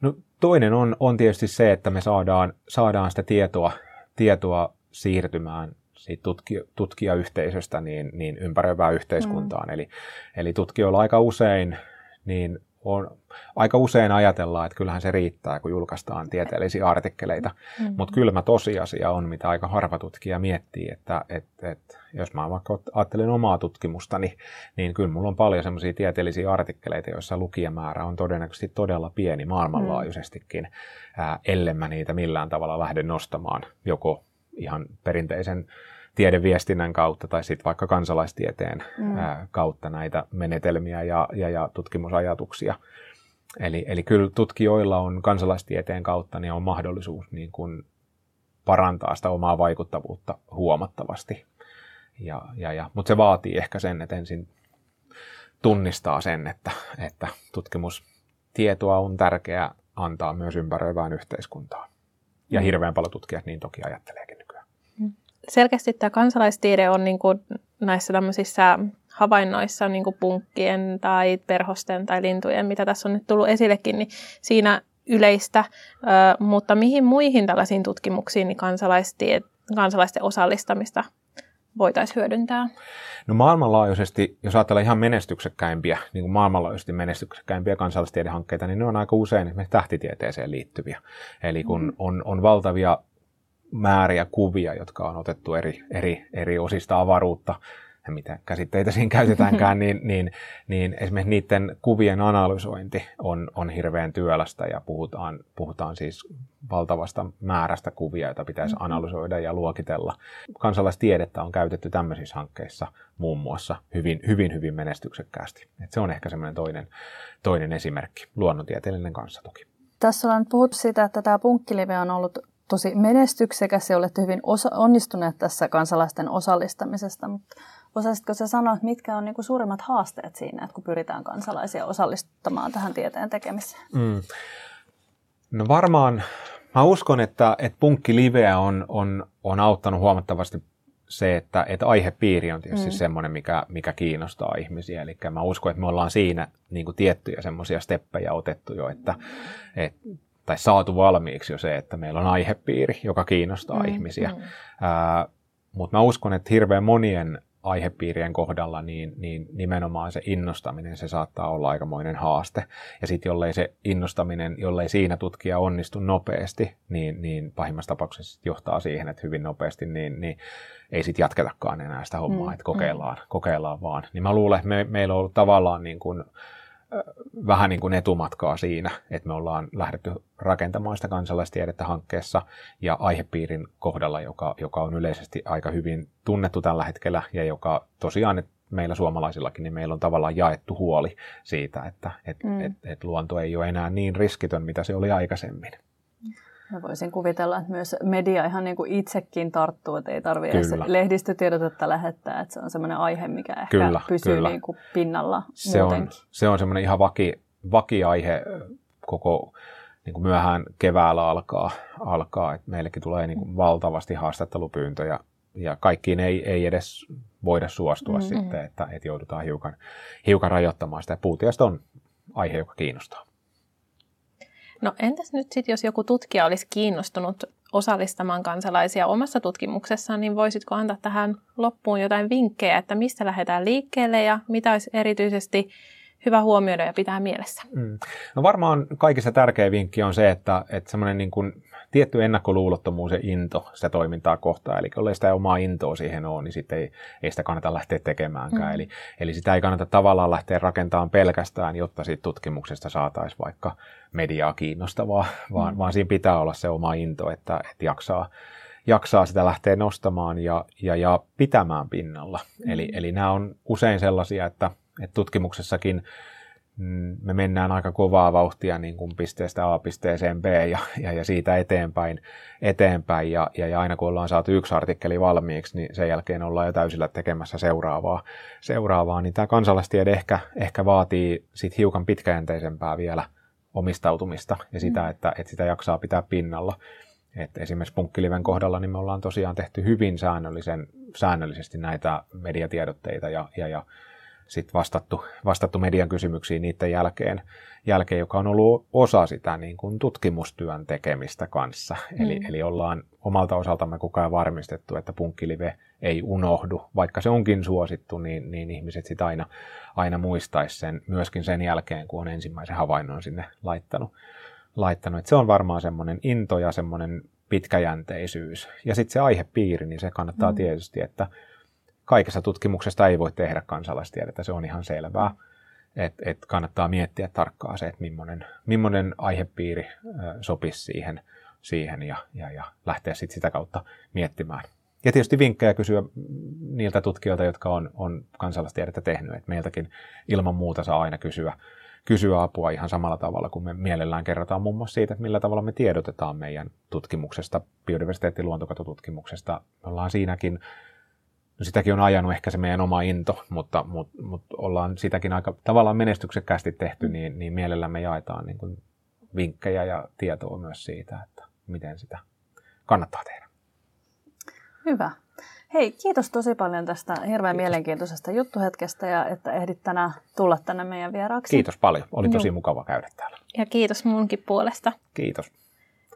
[0.00, 3.72] No toinen on, on tietysti se, että me saadaan, saadaan sitä tietoa,
[4.16, 9.68] tietoa siirtymään siitä tutki, tutkijayhteisöstä niin, niin ympäröivään yhteiskuntaan.
[9.68, 9.74] Mm.
[9.74, 9.88] Eli,
[10.36, 11.76] eli tutkijoilla aika usein
[12.24, 12.58] niin
[12.94, 13.16] on,
[13.56, 17.94] aika usein ajatellaan, että kyllähän se riittää, kun julkaistaan tieteellisiä artikkeleita, mm-hmm.
[17.98, 22.78] mutta kylmä tosiasia on, mitä aika harva tutkija miettii, että et, et, jos mä vaikka
[22.92, 24.36] ajattelen omaa tutkimustani,
[24.76, 30.64] niin kyllä mulla on paljon semmoisia tieteellisiä artikkeleita, joissa lukijamäärä on todennäköisesti todella pieni maailmanlaajuisestikin,
[30.64, 31.22] mm.
[31.22, 34.24] ää, ellen mä niitä millään tavalla lähde nostamaan joko
[34.56, 35.66] ihan perinteisen
[36.14, 39.18] tiedeviestinnän kautta tai sitten vaikka kansalaistieteen mm.
[39.18, 42.74] ää, kautta näitä menetelmiä ja, ja, ja tutkimusajatuksia.
[43.60, 47.84] Eli, eli kyllä tutkijoilla on kansalaistieteen kautta niin on mahdollisuus niin kuin
[48.64, 51.44] parantaa sitä omaa vaikuttavuutta huomattavasti.
[52.20, 54.48] Ja, ja, ja, mutta se vaatii ehkä sen, että ensin
[55.62, 61.90] tunnistaa sen, että, että tutkimustietoa on tärkeää antaa myös ympäröivään yhteiskuntaan.
[62.50, 62.64] Ja mm.
[62.64, 64.27] hirveän paljon tutkijat niin toki ajatteleekin
[65.48, 67.40] selkeästi tämä kansalaistiede on niin kuin
[67.80, 68.78] näissä tämmöisissä
[69.12, 74.08] havainnoissa niin kuin punkkien tai perhosten tai lintujen, mitä tässä on nyt tullut esillekin, niin
[74.42, 75.64] siinä yleistä,
[76.38, 78.58] mutta mihin muihin tällaisiin tutkimuksiin niin
[79.74, 81.04] kansalaisten osallistamista
[81.78, 82.68] voitaisiin hyödyntää?
[83.26, 89.16] No maailmanlaajuisesti, jos ajatellaan ihan menestyksekkäimpiä, niin kuin maailmanlaajuisesti menestyksekkäimpiä kansallistiedehankkeita, niin ne on aika
[89.16, 91.00] usein tähtitieteeseen liittyviä.
[91.42, 91.92] Eli kun mm.
[91.98, 92.98] on, on valtavia
[93.72, 97.54] määriä kuvia, jotka on otettu eri, eri, eri osista avaruutta
[98.08, 100.30] ja mitä käsitteitä siinä käytetäänkään, niin, niin,
[100.68, 106.26] niin esimerkiksi niiden kuvien analysointi on, on hirveän työlästä ja puhutaan, puhutaan siis
[106.70, 108.84] valtavasta määrästä kuvia, joita pitäisi mm-hmm.
[108.84, 110.14] analysoida ja luokitella.
[110.58, 112.86] Kansalaistiedettä on käytetty tämmöisissä hankkeissa
[113.18, 115.68] muun muassa hyvin, hyvin, hyvin menestyksekkäästi.
[115.84, 116.88] Et se on ehkä semmoinen toinen,
[117.42, 119.64] toinen esimerkki, luonnontieteellinen kanssa toki.
[120.00, 124.74] Tässä ollaan puhuttu siitä, että tämä punkkilive on ollut tosi menestyksekäs ja olette hyvin osa-
[124.74, 127.56] onnistuneet tässä kansalaisten osallistamisesta, mutta
[127.94, 132.72] osaisitko sä sanoa, että mitkä on niinku suurimmat haasteet siinä, että kun pyritään kansalaisia osallistamaan
[132.72, 133.82] tähän tieteen tekemiseen?
[133.92, 134.22] Mm.
[135.50, 136.22] No varmaan,
[136.74, 140.62] mä uskon, että, että punkkiliveä on, on, on auttanut huomattavasti
[141.08, 142.92] se, että, että aihepiiri on tietysti mm.
[142.92, 145.02] semmoinen, mikä, mikä kiinnostaa ihmisiä.
[145.02, 149.14] Eli mä uskon, että me ollaan siinä niin kuin tiettyjä semmoisia steppejä otettu jo, että,
[149.76, 149.94] et,
[150.48, 153.88] tai saatu valmiiksi jo se, että meillä on aihepiiri, joka kiinnostaa mm.
[153.88, 154.28] ihmisiä.
[154.28, 154.42] Mm.
[155.72, 161.50] Mutta mä uskon, että hirveän monien aihepiirien kohdalla, niin, niin nimenomaan se innostaminen, se saattaa
[161.50, 162.64] olla aikamoinen haaste.
[163.00, 168.80] Ja sitten jollei se innostaminen, jollei siinä tutkija onnistu nopeasti, niin, niin pahimmassa tapauksessa johtaa
[168.80, 170.38] siihen, että hyvin nopeasti niin, niin
[170.92, 173.22] ei sitten jatketakaan enää sitä hommaa, mm, että kokeillaan, mm.
[173.28, 174.02] kokeillaan vaan.
[174.12, 176.24] Niin mä luulen, että me, meillä on ollut tavallaan niin kuin,
[177.46, 182.42] vähän niin kuin etumatkaa siinä, että me ollaan lähdetty rakentamaan sitä kansalaistiedettä hankkeessa
[182.80, 188.38] ja aihepiirin kohdalla, joka, joka on yleisesti aika hyvin tunnettu tällä hetkellä ja joka tosiaan,
[188.38, 192.60] että meillä suomalaisillakin, niin meillä on tavallaan jaettu huoli siitä, että et, mm.
[192.60, 195.72] et, et luonto ei ole enää niin riskitön, mitä se oli aikaisemmin.
[196.72, 200.74] Mä voisin kuvitella, että myös media ihan niin kuin itsekin tarttuu, että ei tarvitse edes
[200.86, 204.48] lehdistötiedotetta lähettää, että se on semmoinen aihe, mikä ehkä kyllä, pysyy kyllä.
[204.48, 207.32] Niin kuin pinnalla se on, se on semmoinen ihan vaki,
[207.70, 208.42] vakiaihe
[209.06, 209.52] koko
[210.04, 215.20] niin kuin myöhään keväällä alkaa, alkaa että meillekin tulee niin kuin valtavasti haastattelupyyntöjä
[215.54, 217.06] ja kaikkiin ei, ei edes
[217.44, 218.36] voida suostua mm-hmm.
[218.36, 219.76] sitten, että, että joudutaan hiukan,
[220.26, 221.18] hiukan rajoittamaan sitä.
[221.20, 221.80] Puutiasta on
[222.34, 223.27] aihe, joka kiinnostaa.
[224.82, 230.74] No entäs nyt sitten, jos joku tutkija olisi kiinnostunut osallistamaan kansalaisia omassa tutkimuksessaan, niin voisitko
[230.74, 235.68] antaa tähän loppuun jotain vinkkejä, että mistä lähdetään liikkeelle ja mitä olisi erityisesti
[236.26, 237.62] hyvä huomioida ja pitää mielessä?
[237.74, 237.98] Mm.
[238.34, 241.52] No varmaan kaikissa tärkeä vinkki on se, että, että semmoinen niin kuin
[241.90, 244.78] tietty ennakkoluulottomuus ja into sitä toimintaa kohtaan.
[244.78, 248.68] Eli jos sitä omaa intoa siihen on, niin sitten ei, ei sitä kannata lähteä tekemäänkään.
[248.68, 248.74] Mm.
[248.74, 248.88] Eli,
[249.20, 253.76] eli sitä ei kannata tavallaan lähteä rakentamaan pelkästään, jotta siitä tutkimuksesta saataisiin vaikka
[254.12, 255.78] mediaa kiinnostavaa, vaan, mm.
[255.78, 258.30] vaan siinä pitää olla se oma into, että, että jaksaa,
[258.86, 262.40] jaksaa sitä lähteä nostamaan ja, ja, ja pitämään pinnalla.
[262.64, 262.70] Mm.
[262.70, 264.70] Eli, eli nämä on usein sellaisia, että,
[265.02, 266.02] että tutkimuksessakin
[267.22, 271.56] me mennään aika kovaa vauhtia niin kuin pisteestä A pisteeseen B ja, ja, ja siitä
[271.56, 272.20] eteenpäin,
[272.62, 276.66] eteenpäin ja, ja, ja aina kun ollaan saatu yksi artikkeli valmiiksi, niin sen jälkeen ollaan
[276.66, 278.22] jo täysillä tekemässä seuraavaa,
[278.60, 283.24] seuraavaa niin tämä kansalaistiede ehkä, ehkä vaatii sit hiukan pitkäjänteisempää vielä
[283.74, 285.10] omistautumista ja sitä, mm.
[285.10, 286.78] että, että sitä jaksaa pitää pinnalla.
[287.36, 290.86] Et esimerkiksi Punkkiliven kohdalla niin me ollaan tosiaan tehty hyvin säännöllisen,
[291.16, 293.84] säännöllisesti näitä mediatiedotteita ja, ja, ja
[294.48, 297.42] sitten vastattu, vastattu median kysymyksiin niiden jälkeen,
[297.86, 301.96] jälkeen, joka on ollut osa sitä niin kuin tutkimustyön tekemistä kanssa.
[302.10, 302.24] Mm.
[302.24, 306.82] Eli, eli ollaan omalta osaltamme koko ajan varmistettu, että punkkilive ei unohdu.
[306.96, 309.46] Vaikka se onkin suosittu, niin, niin ihmiset sitä aina,
[309.96, 314.12] aina muistaisi sen myöskin sen jälkeen, kun on ensimmäisen havainnon sinne laittanut.
[314.76, 315.18] laittanut.
[315.18, 318.68] Et se on varmaan semmoinen into ja semmoinen pitkäjänteisyys.
[318.84, 320.56] Ja sitten se aihepiiri, niin se kannattaa mm.
[320.56, 321.26] tietysti, että
[322.08, 325.30] kaikessa tutkimuksesta ei voi tehdä kansalaistiedettä, se on ihan selvää.
[325.96, 329.88] että et kannattaa miettiä tarkkaan se, että millainen, millainen aihepiiri
[330.40, 331.20] sopisi siihen,
[331.62, 334.62] siihen ja, ja, ja lähteä sit sitä kautta miettimään.
[335.04, 336.02] Ja tietysti vinkkejä kysyä
[336.70, 339.34] niiltä tutkijoilta, jotka on, on kansalaistiedettä tehnyt.
[339.34, 339.90] Et meiltäkin
[340.28, 341.52] ilman muuta saa aina kysyä,
[342.04, 345.62] kysyä apua ihan samalla tavalla, kun me mielellään kerrotaan muun muassa siitä, että millä tavalla
[345.62, 349.60] me tiedotetaan meidän tutkimuksesta, biodiversiteettiluontokatotutkimuksesta.
[349.82, 350.60] Me ollaan siinäkin
[351.58, 355.54] No sitäkin on ajanut ehkä se meidän oma into, mutta, mutta, mutta ollaan sitäkin aika
[355.64, 358.82] tavallaan menestyksekkäästi tehty, niin, niin mielellämme jaetaan niin kuin
[359.36, 362.18] vinkkejä ja tietoa myös siitä, että miten sitä
[362.86, 363.48] kannattaa tehdä.
[364.84, 365.10] Hyvä.
[365.74, 367.64] Hei, kiitos tosi paljon tästä hirveän kiitos.
[367.64, 371.50] mielenkiintoisesta juttuhetkestä ja että ehdit tänään tulla tänne meidän vieraaksi.
[371.50, 372.04] Kiitos paljon.
[372.12, 372.54] Oli tosi Joo.
[372.54, 373.38] mukava käydä täällä.
[373.58, 374.92] Ja kiitos munkin puolesta.
[375.14, 375.52] Kiitos.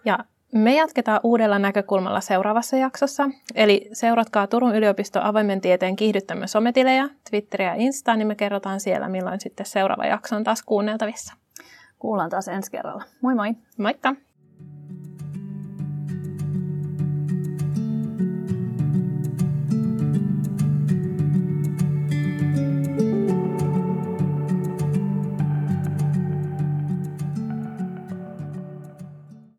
[0.04, 0.18] Ja
[0.54, 3.30] me jatketaan uudella näkökulmalla seuraavassa jaksossa.
[3.54, 9.08] Eli seuratkaa Turun yliopiston avoimen tieteen kiihdyttämä sometilejä, Twitteriä ja Instaa, niin me kerrotaan siellä,
[9.08, 11.34] milloin sitten seuraava jakso on taas kuunneltavissa.
[11.98, 13.04] Kuullaan taas ensi kerralla.
[13.20, 13.54] Moi moi!
[13.78, 14.14] Moikka!